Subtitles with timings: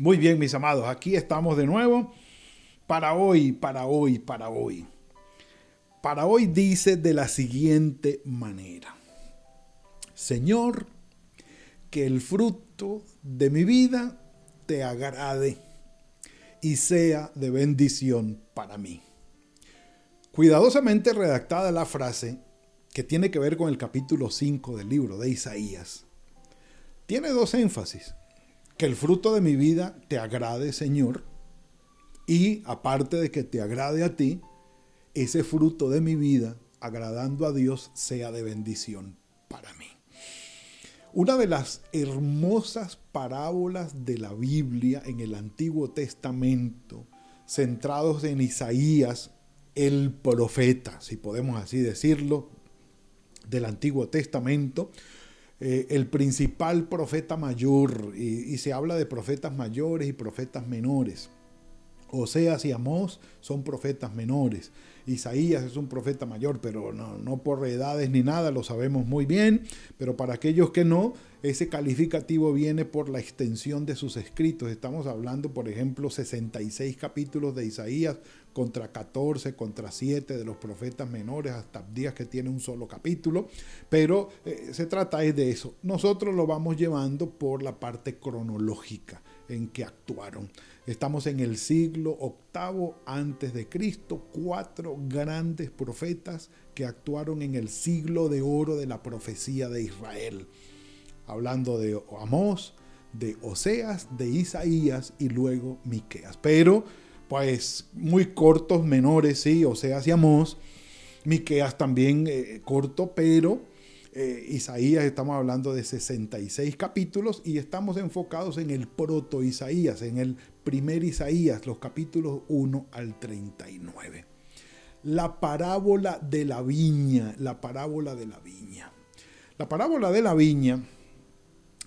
[0.00, 2.14] Muy bien, mis amados, aquí estamos de nuevo
[2.86, 4.86] para hoy, para hoy, para hoy.
[6.02, 8.96] Para hoy dice de la siguiente manera.
[10.14, 10.86] Señor,
[11.90, 14.18] que el fruto de mi vida
[14.64, 15.58] te agrade
[16.62, 19.02] y sea de bendición para mí.
[20.32, 22.38] Cuidadosamente redactada la frase
[22.94, 26.06] que tiene que ver con el capítulo 5 del libro de Isaías.
[27.04, 28.14] Tiene dos énfasis
[28.80, 31.22] que el fruto de mi vida te agrade, Señor,
[32.26, 34.40] y aparte de que te agrade a ti,
[35.12, 39.84] ese fruto de mi vida, agradando a Dios, sea de bendición para mí.
[41.12, 47.06] Una de las hermosas parábolas de la Biblia en el Antiguo Testamento,
[47.46, 49.32] centrados en Isaías,
[49.74, 52.48] el profeta, si podemos así decirlo,
[53.46, 54.90] del Antiguo Testamento,
[55.60, 61.30] eh, el principal profeta mayor, y, se habla de profetas mayores y profetas menores.
[62.12, 64.72] Oseas y Amós son profetas menores.
[65.06, 69.62] Isaías es un profeta mayor, pero no, por edades ni nada, lo sabemos muy bien.
[69.98, 74.70] Pero para aquellos que no, ese calificativo viene por la extensión de sus escritos.
[74.70, 78.18] Estamos hablando, por ejemplo, 66 capítulos de Isaías
[78.52, 83.48] contra 14, contra 7 de los profetas menores, hasta días que tiene un solo capítulo.
[83.88, 85.74] Pero eh, se trata de eso.
[85.82, 90.48] Nosotros lo vamos llevando por la parte cronológica en que actuaron.
[90.90, 97.68] Estamos en el siglo octavo antes de Cristo, cuatro grandes profetas que actuaron en el
[97.68, 100.46] siglo de oro de la profecía de Israel
[101.30, 102.74] hablando de Amós,
[103.12, 106.36] de Oseas, de Isaías y luego Miqueas.
[106.36, 106.84] Pero,
[107.28, 110.58] pues, muy cortos, menores, sí, Oseas y Amós.
[111.24, 113.60] Miqueas también eh, corto, pero
[114.12, 120.18] eh, Isaías estamos hablando de 66 capítulos y estamos enfocados en el proto Isaías, en
[120.18, 124.24] el primer Isaías, los capítulos 1 al 39.
[125.04, 128.92] La parábola de la viña, la parábola de la viña.
[129.58, 130.82] La parábola de la viña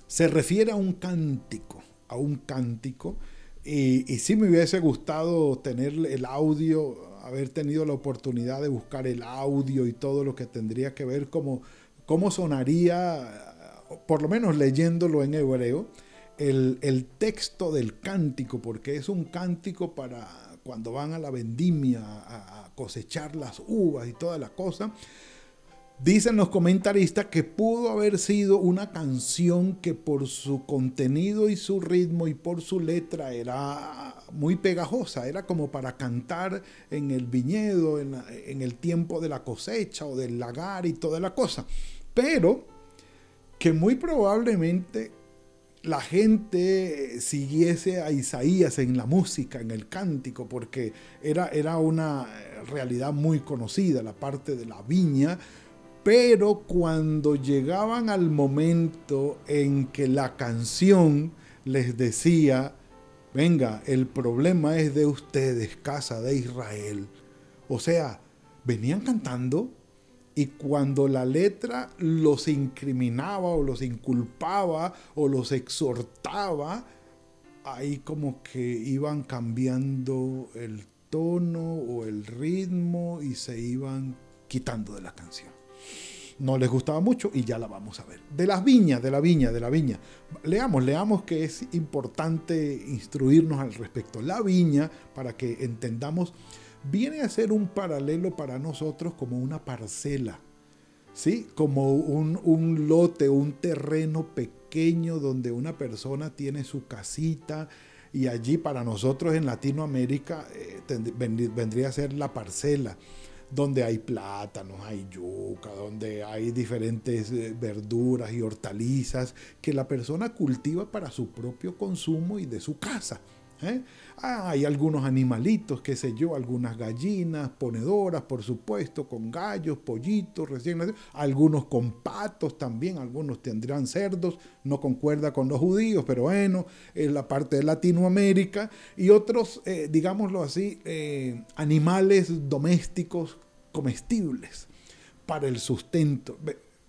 [0.07, 3.17] se refiere a un cántico, a un cántico.
[3.65, 9.07] Y, y sí me hubiese gustado tener el audio, haber tenido la oportunidad de buscar
[9.07, 11.61] el audio y todo lo que tendría que ver como
[12.05, 15.87] cómo sonaría, por lo menos leyéndolo en hebreo,
[16.37, 20.27] el, texto del cántico, porque es un cántico para
[20.63, 24.93] cuando van a la vendimia a, a cosechar las uvas y toda la cosa.
[25.99, 31.79] Dicen los comentaristas que pudo haber sido una canción que por su contenido y su
[31.79, 36.61] ritmo y por su letra era muy pegajosa, era como para cantar
[36.91, 41.33] en el viñedo, en, el tiempo de la cosecha o del lagar y toda la
[41.33, 41.65] cosa.
[42.13, 42.65] Pero
[43.57, 45.11] que muy probablemente
[45.83, 52.27] la gente siguiese a Isaías en la música, en el cántico, porque era, era una
[52.69, 55.39] realidad muy conocida, la parte de la viña
[56.03, 61.31] pero cuando llegaban al momento en que la canción
[61.63, 62.75] les decía,
[63.33, 67.07] venga, el problema es de ustedes, casa de Israel.
[67.69, 68.19] O sea,
[68.65, 69.71] venían cantando
[70.35, 76.85] y cuando la letra los incriminaba o los inculpaba o los exhortaba,
[77.63, 84.17] ahí como que iban cambiando el tono o el ritmo y se iban
[84.49, 85.62] quitando de la canción
[86.43, 88.19] no les gustaba mucho y ya la vamos a ver.
[88.35, 89.97] De las viñas, de la viña, de la viña.
[90.43, 94.21] Leamos, leamos que es importante instruirnos al respecto.
[94.21, 96.33] La viña, para que entendamos,
[96.91, 100.37] viene a ser un paralelo para nosotros como una parcela,
[101.13, 101.47] ¿sí?
[101.55, 107.69] Como un, un lote, un terreno pequeño donde una persona tiene su casita
[108.11, 110.81] y allí para nosotros en Latinoamérica eh,
[111.55, 112.97] vendría a ser la parcela
[113.53, 120.33] donde hay plátanos, hay yuca, donde hay diferentes eh, verduras y hortalizas que la persona
[120.33, 123.21] cultiva para su propio consumo y de su casa.
[123.63, 123.83] ¿Eh?
[124.17, 130.49] Ah, hay algunos animalitos, qué sé yo, algunas gallinas, ponedoras, por supuesto, con gallos, pollitos
[130.49, 136.23] recién nacidos, algunos con patos también, algunos tendrán cerdos, no concuerda con los judíos, pero
[136.23, 143.37] bueno, es la parte de Latinoamérica, y otros, eh, digámoslo así, eh, animales domésticos
[143.71, 144.67] comestibles
[145.25, 146.37] para el sustento.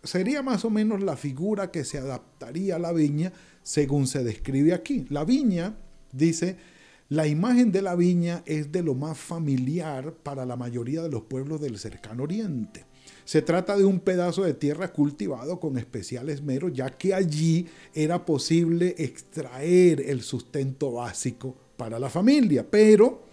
[0.02, 3.32] Sería más o menos la figura que se adaptaría a la viña
[3.62, 5.06] según se describe aquí.
[5.08, 5.74] La viña,
[6.16, 6.56] dice,
[7.08, 11.22] la imagen de la viña es de lo más familiar para la mayoría de los
[11.22, 12.86] pueblos del cercano oriente.
[13.24, 18.24] Se trata de un pedazo de tierra cultivado con especial esmero, ya que allí era
[18.24, 22.66] posible extraer el sustento básico para la familia.
[22.70, 23.24] Pero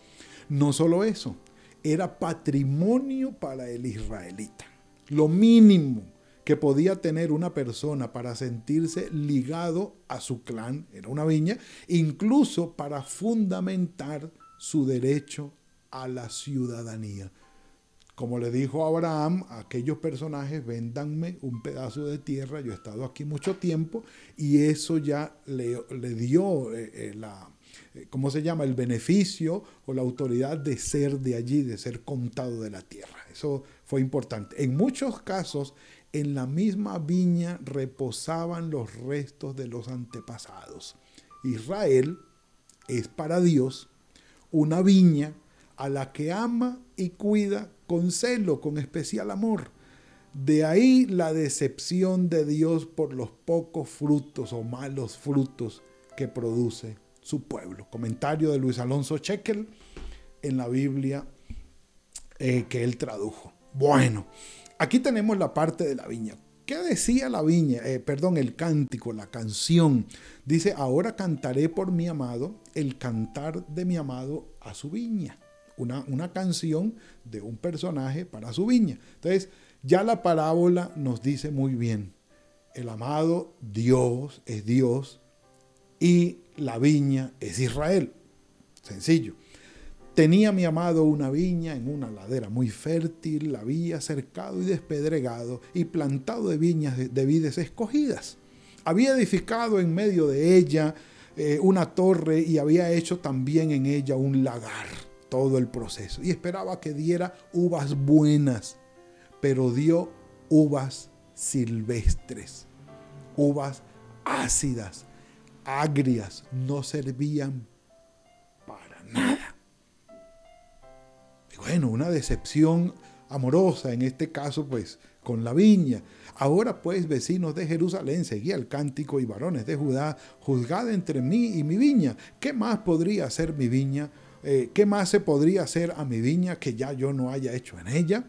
[0.49, 1.35] no solo eso,
[1.83, 4.65] era patrimonio para el israelita.
[5.07, 6.03] Lo mínimo
[6.51, 11.57] que podía tener una persona para sentirse ligado a su clan, era una viña,
[11.87, 15.53] incluso para fundamentar su derecho
[15.91, 17.31] a la ciudadanía.
[18.15, 23.23] Como le dijo Abraham aquellos personajes, véndanme un pedazo de tierra, yo he estado aquí
[23.23, 24.03] mucho tiempo,
[24.35, 27.49] y eso ya le, le dio eh, eh, la,
[27.93, 28.65] eh, ¿cómo se llama?
[28.65, 33.25] El beneficio o la autoridad de ser de allí, de ser contado de la tierra.
[33.31, 34.61] Eso fue importante.
[34.61, 35.73] En muchos casos,
[36.13, 40.95] en la misma viña reposaban los restos de los antepasados.
[41.43, 42.19] Israel
[42.87, 43.89] es para Dios
[44.51, 45.33] una viña
[45.77, 49.71] a la que ama y cuida con celo, con especial amor.
[50.33, 55.81] De ahí la decepción de Dios por los pocos frutos o malos frutos
[56.15, 57.87] que produce su pueblo.
[57.89, 59.67] Comentario de Luis Alonso Chequel
[60.41, 61.25] en la Biblia
[62.39, 63.53] eh, que él tradujo.
[63.73, 64.25] Bueno,
[64.81, 66.33] Aquí tenemos la parte de la viña.
[66.65, 67.81] ¿Qué decía la viña?
[67.85, 70.07] Eh, perdón, el cántico, la canción.
[70.43, 75.37] Dice, ahora cantaré por mi amado el cantar de mi amado a su viña.
[75.77, 76.95] Una, una canción
[77.25, 78.97] de un personaje para su viña.
[79.13, 79.49] Entonces,
[79.83, 82.15] ya la parábola nos dice muy bien,
[82.73, 85.21] el amado Dios es Dios
[85.99, 88.13] y la viña es Israel.
[88.81, 89.35] Sencillo.
[90.13, 95.61] Tenía mi amado una viña en una ladera muy fértil, la había cercado y despedregado
[95.73, 98.37] y plantado de viñas de vides escogidas.
[98.83, 100.95] Había edificado en medio de ella
[101.37, 104.87] eh, una torre y había hecho también en ella un lagar,
[105.29, 106.21] todo el proceso.
[106.21, 108.77] Y esperaba que diera uvas buenas,
[109.39, 110.11] pero dio
[110.49, 112.67] uvas silvestres,
[113.37, 113.81] uvas
[114.25, 115.05] ácidas,
[115.63, 117.65] agrias, no servían
[118.67, 119.50] para nada
[121.61, 122.95] bueno, una decepción
[123.29, 126.01] amorosa, en este caso pues con la viña.
[126.35, 131.59] Ahora pues, vecinos de Jerusalén, seguía el cántico y varones de Judá, juzgad entre mí
[131.59, 132.17] y mi viña.
[132.39, 134.09] ¿Qué más podría hacer mi viña?
[134.43, 137.77] Eh, ¿Qué más se podría hacer a mi viña que ya yo no haya hecho
[137.77, 138.25] en ella?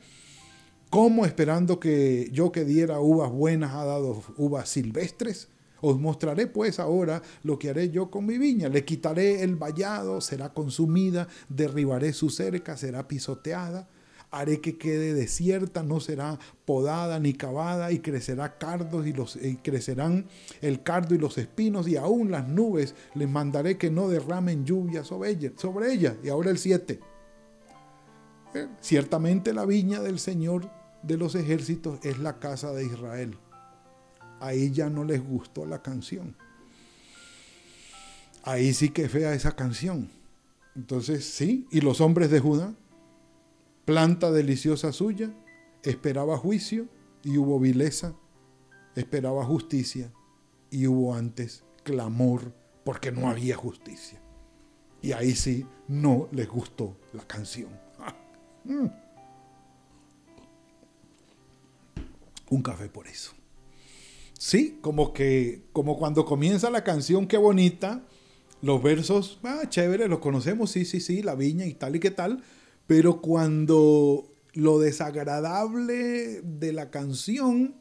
[0.90, 5.48] ¿Cómo esperando que yo que diera uvas buenas ha dado uvas silvestres?
[5.82, 8.68] Os mostraré pues ahora lo que haré yo con mi viña.
[8.68, 13.88] Le quitaré el vallado, será consumida, derribaré su cerca, será pisoteada.
[14.30, 20.26] Haré que quede desierta, no será podada ni cavada, y crecerá cardos y, los, crecerán
[20.62, 25.04] el cardo y los espinos, y aún las nubes les mandaré que no derramen lluvia
[25.04, 25.52] sobre ella.
[25.56, 26.16] Sobre ella.
[26.22, 27.00] Y ahora el 7.
[28.54, 30.70] Eh, ciertamente la viña del Señor
[31.02, 33.36] de los ejércitos es la casa de Israel
[34.42, 36.34] ahí ya no les gustó la canción.
[38.42, 40.10] Ahí sí que fea esa canción.
[40.74, 42.74] Entonces, sí, y los hombres de Judá,
[43.84, 45.32] planta deliciosa suya,
[45.84, 46.88] esperaba juicio
[47.22, 48.14] y hubo vileza,
[48.96, 50.12] esperaba justicia
[50.70, 52.52] y hubo antes clamor
[52.84, 54.20] porque no había justicia.
[55.02, 57.70] Y ahí sí no les gustó la canción.
[58.64, 58.86] Mm.
[62.50, 63.32] Un café por eso.
[64.44, 68.02] Sí, como que, como cuando comienza la canción, qué bonita,
[68.60, 72.10] los versos, ah, chévere, los conocemos, sí, sí, sí, la viña y tal y qué
[72.10, 72.42] tal,
[72.88, 77.76] pero cuando lo desagradable de la canción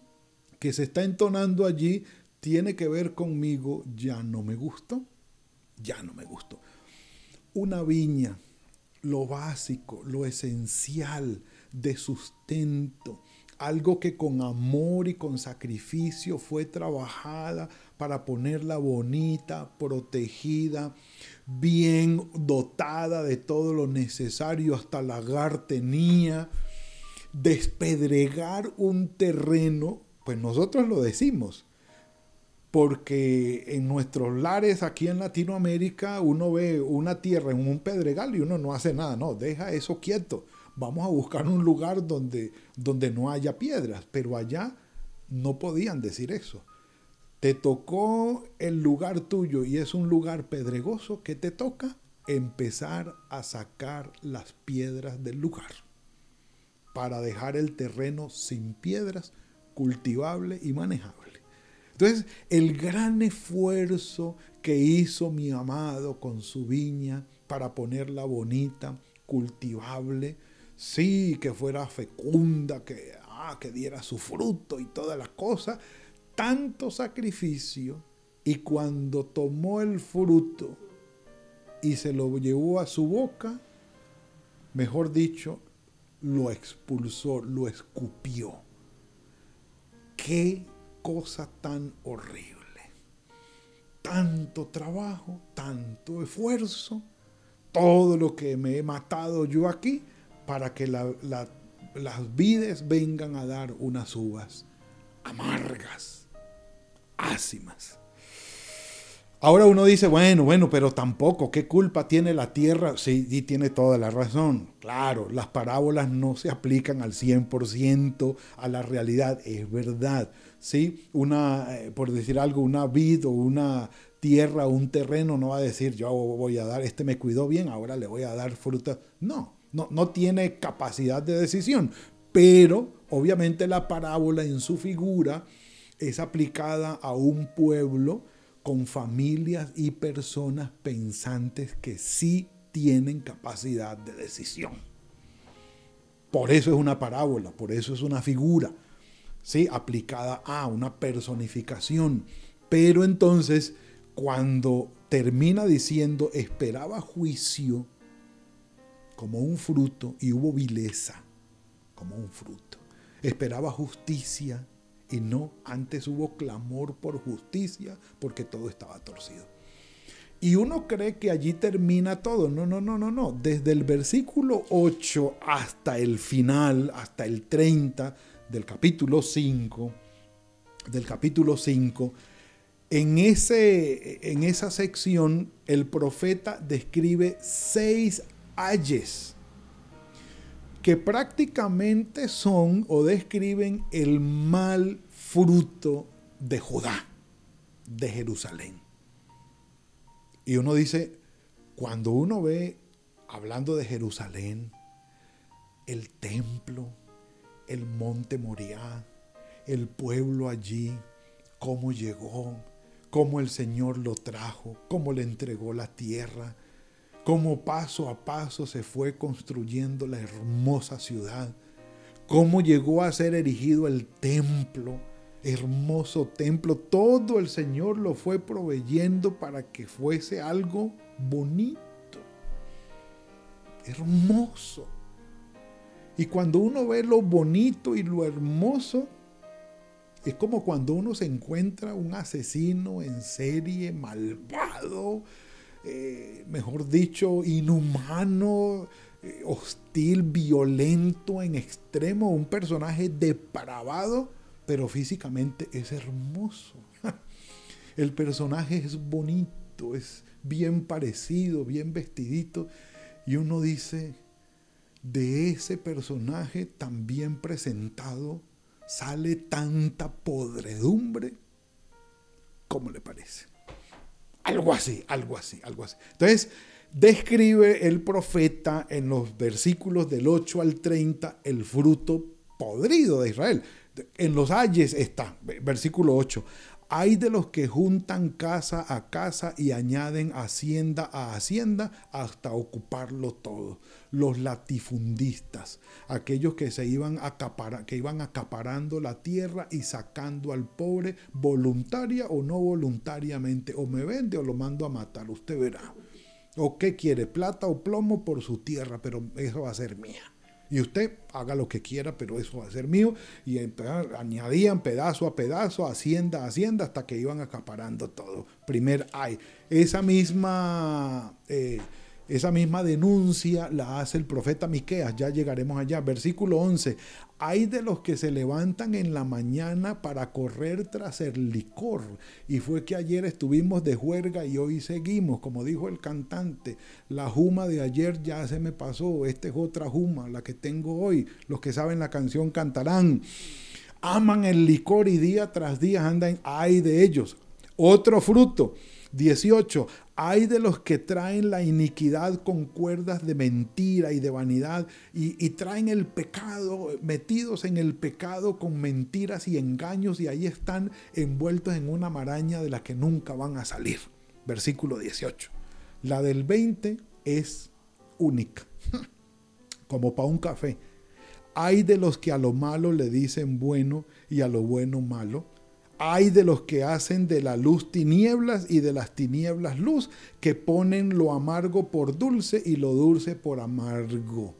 [0.60, 2.04] que se está entonando allí
[2.42, 5.04] tiene que ver conmigo, ya no me gustó,
[5.82, 6.60] ya no me gustó.
[7.56, 8.38] Una viña,
[9.02, 11.42] lo básico, lo esencial
[11.72, 13.24] de sustento,
[13.62, 20.96] algo que con amor y con sacrificio fue trabajada para ponerla bonita, protegida,
[21.46, 26.50] bien dotada de todo lo necesario, hasta lagar tenía,
[27.34, 31.66] despedregar un terreno, pues nosotros lo decimos,
[32.72, 38.40] porque en nuestros lares aquí en Latinoamérica uno ve una tierra en un pedregal y
[38.40, 40.46] uno no hace nada, no, deja eso quieto.
[40.82, 44.76] Vamos a buscar un lugar donde, donde no haya piedras, pero allá
[45.30, 46.64] no podían decir eso.
[47.40, 51.98] Te tocó el lugar tuyo y es un lugar pedregoso, ¿qué te toca?
[52.26, 55.70] Empezar a sacar las piedras del lugar
[56.96, 59.34] para dejar el terreno sin piedras,
[59.76, 61.42] cultivable y manejable.
[61.92, 70.38] Entonces, el gran esfuerzo que hizo mi amado con su viña para ponerla bonita, cultivable,
[70.82, 75.78] sí, que fuera fecunda, que, ah, que diera su fruto y todas las cosas,
[76.34, 78.04] tanto sacrificio,
[78.44, 80.76] y cuando tomó el fruto
[81.84, 83.62] y se lo llevó a su boca,
[84.74, 85.60] mejor dicho,
[86.22, 88.56] lo expulsó, lo escupió.
[90.18, 90.66] ¿Qué
[91.04, 92.58] cosa tan horrible.
[94.02, 97.04] Tanto trabajo, tanto esfuerzo,
[97.72, 100.02] todo lo que me he matado yo aquí
[100.46, 104.66] para que las vides vengan a dar unas uvas
[105.24, 106.28] amargas,
[107.18, 107.98] ácimas.
[109.44, 112.96] Ahora uno dice, bueno, bueno, pero tampoco, ¿qué culpa tiene la tierra?
[112.98, 114.76] Sí, y tiene toda la razón.
[114.80, 120.30] Claro, las parábolas no se aplican al 100% a la realidad, es verdad.
[120.60, 121.10] ¿sí?
[121.12, 125.62] Una, eh, por decir algo, una vid o una tierra un terreno no va a
[125.62, 129.00] decir, yo voy a dar, este me cuidó bien, ahora le voy a dar fruta.
[129.20, 131.92] No, no, tiene capacidad de decisión.
[132.32, 135.46] Pero obviamente la parábola en su figura
[136.00, 138.24] es aplicada a un pueblo
[138.64, 144.74] con familias y personas pensantes que sí tienen capacidad de decisión.
[146.32, 148.72] Por eso es una parábola, por eso es una figura,
[149.42, 149.68] ¿sí?
[149.70, 152.24] aplicada a una personificación.
[152.70, 153.74] Pero entonces,
[154.16, 157.86] cuando termina diciendo, esperaba juicio
[159.22, 161.22] como un fruto y hubo vileza
[161.94, 162.80] como un fruto.
[163.22, 164.66] Esperaba justicia
[165.12, 169.46] y no, antes hubo clamor por justicia porque todo estaba torcido.
[170.40, 172.50] Y uno cree que allí termina todo.
[172.50, 173.32] No, no, no, no, no.
[173.32, 178.16] Desde el versículo 8 hasta el final, hasta el 30
[178.50, 179.92] del capítulo 5,
[180.92, 182.12] del capítulo 5,
[182.90, 188.24] en, ese, en esa sección el profeta describe seis
[190.82, 196.08] que prácticamente son o describen el mal fruto
[196.40, 197.06] de Judá,
[197.88, 198.82] de Jerusalén.
[200.46, 201.20] Y uno dice,
[201.76, 202.78] cuando uno ve,
[203.28, 204.72] hablando de Jerusalén,
[205.88, 206.88] el templo,
[207.68, 209.06] el monte Moriah,
[209.68, 210.98] el pueblo allí,
[211.60, 212.56] cómo llegó,
[213.12, 216.56] cómo el Señor lo trajo, cómo le entregó la tierra,
[217.24, 221.54] cómo paso a paso se fue construyendo la hermosa ciudad,
[222.28, 225.00] cómo llegó a ser erigido el templo,
[225.44, 232.20] hermoso templo, todo el Señor lo fue proveyendo para que fuese algo bonito,
[233.86, 234.88] hermoso.
[236.18, 239.08] Y cuando uno ve lo bonito y lo hermoso,
[240.24, 245.24] es como cuando uno se encuentra un asesino en serie, malvado,
[245.84, 248.88] eh, mejor dicho, inhumano,
[249.24, 254.32] eh, hostil, violento en extremo, un personaje depravado,
[254.66, 256.76] pero físicamente es hermoso.
[257.98, 262.68] El personaje es bonito, es bien parecido, bien vestidito,
[263.26, 264.16] y uno dice,
[265.04, 268.42] de ese personaje tan bien presentado
[268.88, 271.34] sale tanta podredumbre
[272.68, 273.51] como le parece.
[274.52, 275.96] Algo así, algo así, algo así.
[276.12, 276.50] Entonces,
[276.92, 282.26] describe el profeta en los versículos del 8 al 30 el fruto
[282.58, 283.64] podrido de Israel.
[284.18, 286.44] En los ayes está, versículo 8.
[286.94, 293.34] Hay de los que juntan casa a casa y añaden hacienda a hacienda hasta ocuparlo
[293.34, 293.80] todo.
[294.12, 295.80] Los latifundistas,
[296.10, 297.18] aquellos que se iban,
[297.86, 303.74] que iban acaparando la tierra y sacando al pobre voluntaria o no voluntariamente.
[303.74, 305.96] O me vende o lo mando a matar, usted verá.
[306.58, 307.26] ¿O qué quiere?
[307.26, 310.34] Plata o plomo por su tierra, pero eso va a ser mía.
[310.72, 313.14] Y usted haga lo que quiera, pero eso va a ser mío.
[313.46, 313.60] Y
[314.18, 318.48] añadían pedazo a pedazo, hacienda a hacienda, hasta que iban acaparando todo.
[318.66, 319.38] Primer hay.
[319.70, 321.80] Esa misma, eh,
[322.32, 325.18] esa misma denuncia la hace el profeta Miqueas.
[325.18, 326.00] Ya llegaremos allá.
[326.00, 326.96] Versículo 11.
[327.40, 332.04] Hay de los que se levantan en la mañana para correr tras el licor.
[332.48, 335.42] Y fue que ayer estuvimos de juerga y hoy seguimos.
[335.42, 336.78] Como dijo el cantante,
[337.10, 339.26] la juma de ayer ya se me pasó.
[339.26, 341.28] Esta es otra juma, la que tengo hoy.
[341.50, 343.24] Los que saben la canción cantarán.
[344.00, 346.40] Aman el licor y día tras día andan.
[346.44, 347.36] Hay de ellos.
[347.76, 348.74] Otro fruto
[349.14, 349.88] 18.
[350.16, 355.50] Hay de los que traen la iniquidad con cuerdas de mentira y de vanidad y,
[355.52, 361.76] traen el pecado, metidos en el pecado con mentiras y engaños y ahí están envueltos
[361.76, 364.00] en una maraña de la que nunca van a salir.
[364.46, 365.52] Versículo 18.
[366.04, 367.72] La del 20 es
[368.18, 368.64] única,
[369.88, 370.78] como para un café.
[371.54, 375.51] Hay de los que a lo malo le dicen bueno y a lo bueno malo
[376.04, 380.56] hay de los que hacen de la luz tinieblas y de las tinieblas luz, que
[380.56, 384.56] ponen lo amargo por dulce y lo dulce por amargo.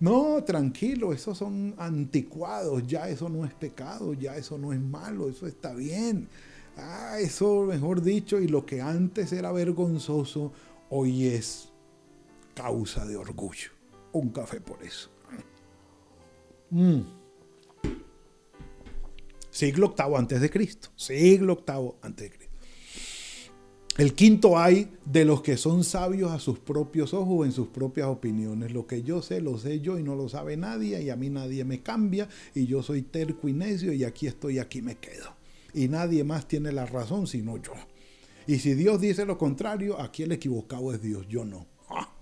[0.00, 5.30] No, tranquilo, esos son anticuados, ya eso no es pecado, ya eso no es malo,
[5.30, 6.28] eso está bien.
[6.76, 10.52] Ah, eso mejor dicho, y lo que antes era vergonzoso,
[10.90, 11.70] hoy es
[12.52, 13.70] causa de orgullo.
[14.12, 15.08] Un café por eso.
[16.68, 17.23] Mm.
[19.54, 20.88] Siglo VIII antes de Cristo.
[20.96, 22.54] Siglo VIII antes de Cristo.
[23.96, 28.08] El quinto hay de los que son sabios a sus propios ojos, en sus propias
[28.08, 28.72] opiniones.
[28.72, 31.30] Lo que yo sé, lo sé yo y no lo sabe nadie, y a mí
[31.30, 35.36] nadie me cambia, y yo soy terco y necio, y aquí estoy, aquí me quedo.
[35.72, 37.74] Y nadie más tiene la razón sino yo.
[38.48, 41.68] Y si Dios dice lo contrario, aquí el equivocado es Dios, yo no.
[41.88, 42.12] Ah,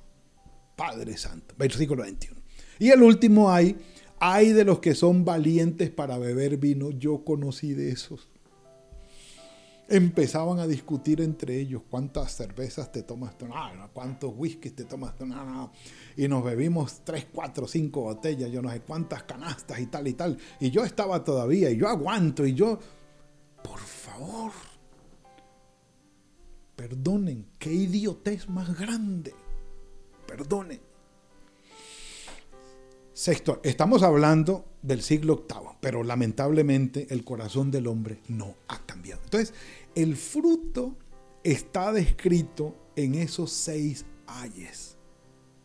[0.77, 1.55] Padre Santo.
[1.57, 2.43] Versículo 21.
[2.79, 3.77] Y el último hay
[4.25, 6.91] hay de los que son valientes para beber vino.
[6.91, 8.29] Yo conocí de esos.
[9.89, 13.47] Empezaban a discutir entre ellos cuántas cervezas te tomas tú,
[13.93, 15.27] cuántos whiskies te tomas tú,
[16.17, 20.13] y nos bebimos tres, cuatro, cinco botellas, yo no sé cuántas canastas y tal y
[20.13, 20.39] tal.
[20.61, 22.79] Y yo estaba todavía, y yo aguanto, y yo,
[23.65, 24.53] por favor,
[26.77, 29.35] perdonen, qué idiotez más grande,
[30.29, 30.92] perdonen.
[33.23, 39.23] Sexto, estamos hablando del siglo VIII, pero lamentablemente el corazón del hombre no ha cambiado.
[39.23, 39.55] Entonces,
[39.95, 40.97] el fruto
[41.45, 44.97] está descrito en esos seis ayes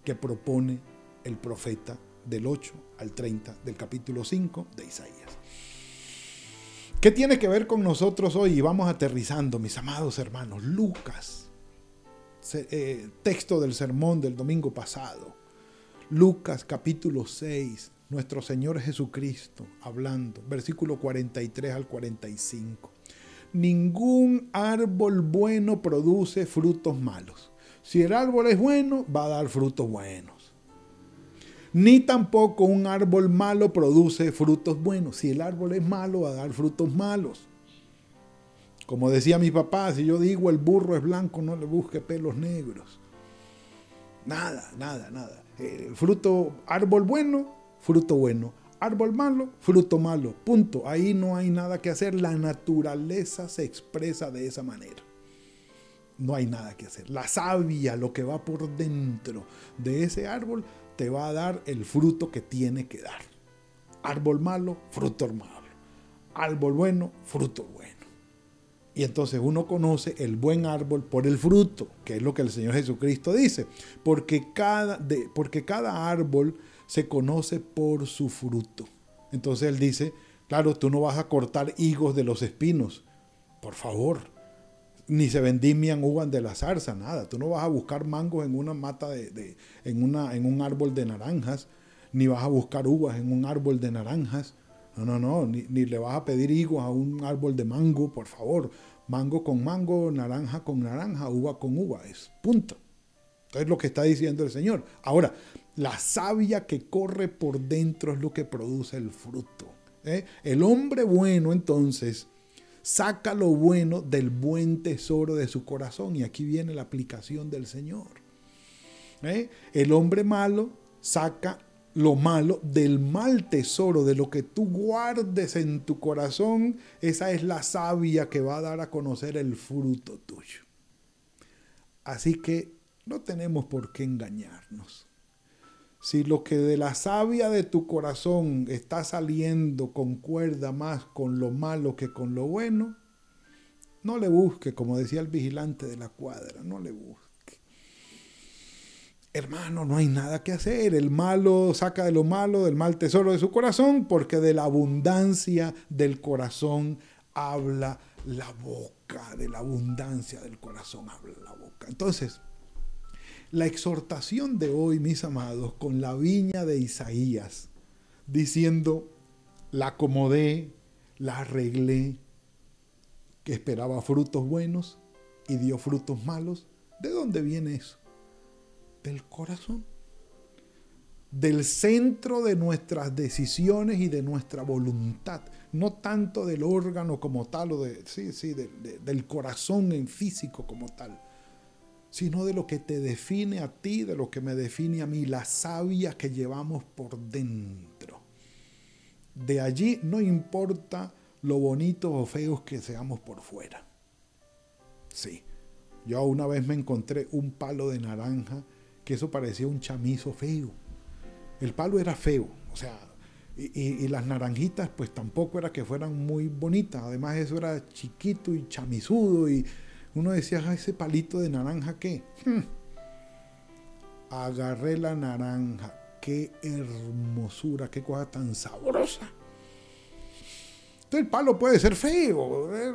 [0.04, 0.80] que propone
[1.24, 5.40] el profeta del 8 al 30 del capítulo 5 de Isaías.
[7.02, 8.60] ¿Qué tiene que ver con nosotros hoy?
[8.60, 10.62] Y vamos aterrizando, mis amados hermanos.
[10.62, 11.50] Lucas,
[12.54, 15.37] eh, texto del sermón del domingo pasado.
[16.10, 22.90] Lucas capítulo 6, nuestro Señor Jesucristo hablando, versículo 43 al 45.
[23.52, 27.52] Ningún árbol bueno produce frutos malos.
[27.84, 30.54] Si el árbol es bueno, va a dar frutos buenos.
[31.74, 35.18] Ni tampoco un árbol malo produce frutos buenos.
[35.18, 37.50] Si el árbol es malo, va a dar frutos malos.
[38.86, 42.38] Como decía mi papá, si yo digo el burro es blanco, no le busque pelos
[42.38, 42.98] negros.
[44.26, 45.44] Nada, nada, nada.
[45.60, 48.54] Eh, fruto, árbol bueno, fruto bueno.
[48.80, 50.36] Árbol malo, fruto malo.
[50.44, 50.88] Punto.
[50.88, 52.20] Ahí no hay nada que hacer.
[52.20, 55.02] La naturaleza se expresa de esa manera.
[56.20, 57.10] No hay nada que hacer.
[57.10, 59.46] La savia, lo que va por dentro
[59.78, 60.64] de ese árbol,
[60.96, 63.22] te va a dar el fruto que tiene que dar.
[64.04, 65.68] Árbol malo, fruto malo.
[66.34, 67.97] Árbol bueno, fruto bueno.
[68.98, 72.50] Y entonces uno conoce el buen árbol por el fruto, que es lo que el
[72.50, 73.68] Señor Jesucristo dice.
[74.04, 76.58] Porque cada, de, porque cada árbol
[76.88, 78.86] se conoce por su fruto.
[79.32, 80.14] Entonces Él dice,
[80.48, 83.04] claro, tú no vas a cortar higos de los espinos.
[83.62, 84.32] Por favor.
[85.08, 87.30] Ni se vendimian uvas de la zarza, nada.
[87.30, 90.96] Tú no vas a buscar mangos en una mata de, en, una, en un árbol
[90.96, 91.68] de naranjas,
[92.14, 94.56] ni vas a buscar uvas en un árbol de naranjas.
[94.98, 98.26] No, no, no, ni, le vas a pedir higos a un árbol de mango, por
[98.26, 98.72] favor.
[99.08, 102.78] Mango con mango, naranja con naranja, uva con uva, es punto.
[103.54, 104.84] Es lo que está diciendo el Señor.
[105.04, 105.34] Ahora,
[105.76, 109.68] la savia que corre por dentro es lo que produce el fruto.
[110.04, 110.26] ¿eh?
[110.44, 112.28] El hombre bueno entonces
[112.82, 117.68] saca lo bueno del buen tesoro de su corazón y aquí viene la aplicación del
[117.68, 118.08] Señor.
[119.22, 119.50] ¿eh?
[119.74, 121.60] El hombre malo saca
[121.98, 127.42] lo malo, del mal tesoro, de lo que tú guardes en tu corazón, esa es
[127.42, 130.62] la savia que va a dar a conocer el fruto tuyo.
[132.04, 132.72] Así que
[133.08, 135.08] no tenemos por qué engañarnos.
[136.00, 141.50] Si lo que de la savia de tu corazón está saliendo concuerda más con lo
[141.50, 142.96] malo que con lo bueno,
[144.04, 147.27] no le busque, como decía el vigilante de la cuadra, no le busque.
[149.38, 150.96] Hermano, no hay nada que hacer.
[150.96, 154.64] El malo saca de lo malo, del mal tesoro de su corazón, porque de la
[154.64, 157.00] abundancia del corazón
[157.34, 159.36] habla la boca.
[159.38, 161.88] De la abundancia del corazón habla la boca.
[161.88, 162.42] Entonces,
[163.52, 167.70] la exhortación de hoy, mis amados, con la viña de Isaías,
[168.26, 169.10] diciendo,
[169.72, 170.74] la acomodé,
[171.18, 172.18] la arreglé,
[173.44, 175.00] que esperaba frutos buenos
[175.48, 176.68] y dio frutos malos.
[177.00, 177.98] ¿De dónde viene eso?
[179.08, 179.86] Del corazón,
[181.32, 185.42] del centro de nuestras decisiones y de nuestra voluntad,
[185.72, 190.88] no tanto del órgano como tal o de, sí, sí, del corazón en físico como
[190.88, 191.22] tal,
[192.10, 195.26] sino de lo que te define a ti, de lo que me define a mí,
[195.26, 198.20] la savia que llevamos por dentro.
[199.36, 203.86] De allí no importa lo bonitos o feos que seamos por fuera.
[205.14, 205.44] Sí,
[206.06, 208.64] yo una vez me encontré un palo de naranja
[209.08, 210.70] que eso parecía un chamizo feo.
[211.62, 212.92] El palo era feo, o sea,
[213.56, 218.68] y, las naranjitas pues tampoco era que fueran muy bonitas, además eso era chiquito y
[218.68, 219.66] chamizudo y
[220.14, 222.22] uno decía, ah, ese palito de naranja qué.
[222.46, 222.64] Hmm.
[224.30, 229.32] Agarré la naranja, qué hermosura, qué cosa tan sabrosa.
[230.96, 232.94] Entonces el palo puede ser feo, ¿eh?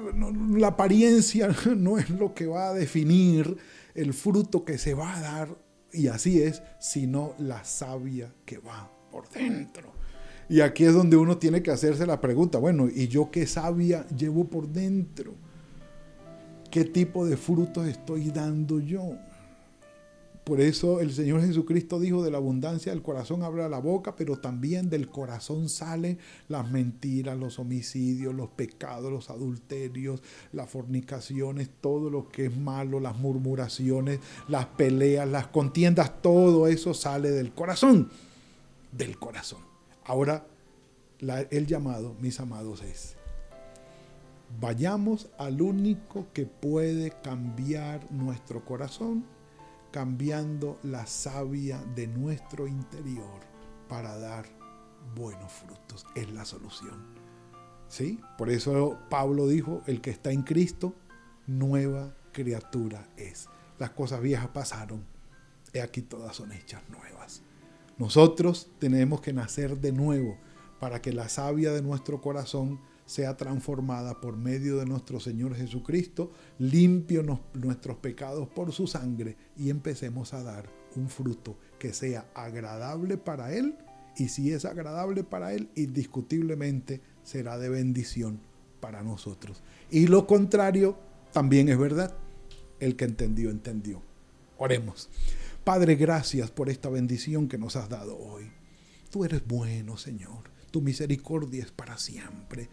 [0.59, 3.57] la apariencia no es lo que va a definir
[3.94, 5.62] el fruto que se va a dar
[5.92, 9.92] y así es, sino la savia que va por dentro.
[10.48, 14.07] Y aquí es donde uno tiene que hacerse la pregunta, bueno, ¿y yo qué savia
[14.09, 15.35] llevo por dentro?
[16.70, 19.16] ¿Qué tipo de frutos estoy dando yo?
[20.44, 24.38] Por eso el Señor Jesucristo dijo, de la abundancia del corazón habla la boca, pero
[24.38, 30.20] también del corazón salen las mentiras, los homicidios, los pecados, los adulterios,
[30.52, 36.92] las fornicaciones, todo lo que es malo, las murmuraciones, las peleas, las contiendas, todo eso
[36.92, 38.11] sale del corazón,
[38.90, 39.61] del corazón.
[40.05, 40.44] Ahora,
[41.50, 43.14] el llamado, mis amados, es,
[44.61, 49.24] vayamos al único que puede cambiar nuestro corazón
[49.92, 53.40] cambiando la savia de nuestro interior
[53.88, 54.46] para dar
[55.14, 56.07] buenos frutos.
[56.16, 57.05] Es la solución.
[57.88, 58.18] ¿Sí?
[58.38, 60.94] Por eso Pablo dijo, el que está en Cristo,
[61.46, 63.48] nueva criatura es.
[63.78, 65.05] Las cosas viejas pasaron,
[65.74, 67.42] y aquí todas son hechas nuevas.
[67.98, 70.38] Nosotros tenemos que nacer de nuevo
[70.81, 76.33] para que la savia de nuestro corazón sea transformada por medio de nuestro Señor Jesucristo,
[76.59, 77.23] limpio
[77.55, 83.53] nuestros pecados por su sangre y empecemos a dar un fruto que sea agradable para
[83.53, 83.77] Él
[84.17, 88.41] y si es agradable para Él, indiscutiblemente será de bendición
[88.81, 89.62] para nosotros.
[89.91, 90.99] Y lo contrario
[91.33, 92.15] también es verdad.
[92.79, 94.03] El que entendió, entendió.
[94.59, 95.09] Oremos.
[95.65, 98.51] Padre, gracias por esta bendición que nos has dado hoy.
[99.11, 100.51] Tú eres bueno, Señor.
[100.71, 102.69] Tu misericordia es para siempre.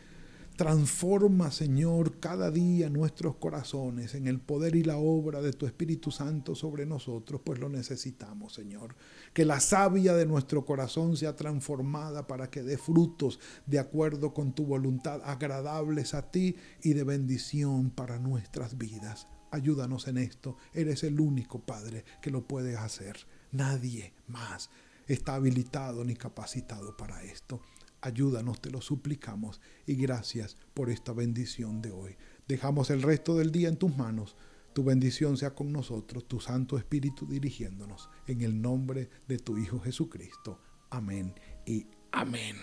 [0.60, 6.12] Transforma, Señor, cada día nuestros corazones en el poder y la obra de tu Espíritu
[6.12, 8.93] Santo sobre nosotros, pues lo necesitamos, Señor.
[9.32, 14.52] Que la savia de nuestro corazón sea transformada para que dé frutos de acuerdo con
[14.52, 19.30] tu voluntad, agradables a ti y de bendición para nuestras vidas.
[19.52, 20.58] Ayúdanos en esto.
[20.74, 23.15] Eres el único Padre que lo puede hacer.
[23.54, 24.72] Nadie más
[25.08, 27.62] está habilitado ni capacitado para esto.
[28.01, 32.15] Ayúdanos, te lo suplicamos y gracias por esta bendición de hoy.
[32.47, 34.38] Dejamos el resto del día en tus manos.
[34.71, 38.09] Tu bendición sea con nosotros, tu Santo Espíritu dirigiéndonos.
[38.27, 40.62] En el nombre de tu Hijo Jesucristo.
[40.89, 41.33] Amén
[41.65, 42.55] y amén.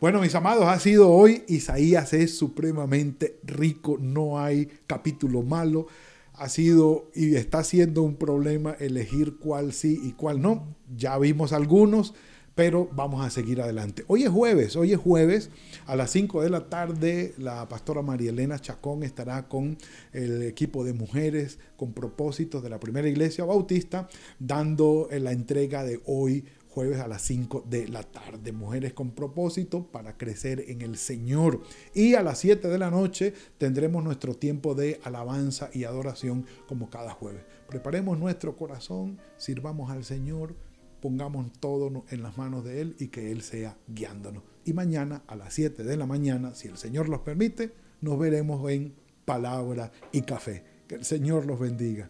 [0.00, 1.44] Bueno, mis amados, ha sido hoy.
[1.48, 3.98] Isaías es supremamente rico.
[4.00, 5.86] No hay capítulo malo.
[6.32, 10.76] Ha sido y está siendo un problema elegir cuál sí y cuál no.
[10.96, 12.14] Ya vimos algunos
[12.54, 14.04] pero vamos a seguir adelante.
[14.06, 15.50] Hoy es jueves, hoy es jueves,
[15.86, 19.76] a las 5 de la tarde la pastora María Elena Chacón estará con
[20.12, 26.00] el equipo de mujeres con propósitos de la primera iglesia bautista, dando la entrega de
[26.06, 28.50] hoy jueves a las 5 de la tarde.
[28.50, 31.62] Mujeres con propósito para crecer en el Señor.
[31.94, 36.90] Y a las 7 de la noche tendremos nuestro tiempo de alabanza y adoración como
[36.90, 37.44] cada jueves.
[37.68, 40.56] Preparemos nuestro corazón, sirvamos al Señor
[41.04, 44.42] pongamos todo en las manos de Él y que Él sea guiándonos.
[44.64, 48.70] Y mañana a las 7 de la mañana, si el Señor los permite, nos veremos
[48.70, 48.94] en
[49.26, 50.64] Palabra y Café.
[50.88, 52.08] Que el Señor los bendiga.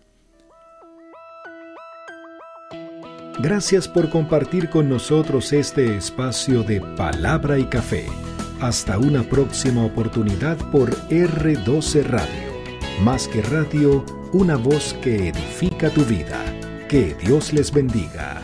[3.43, 8.07] Gracias por compartir con nosotros este espacio de Palabra y Café.
[8.61, 12.53] Hasta una próxima oportunidad por R12 Radio.
[13.03, 16.45] Más que radio, una voz que edifica tu vida.
[16.89, 18.44] Que Dios les bendiga.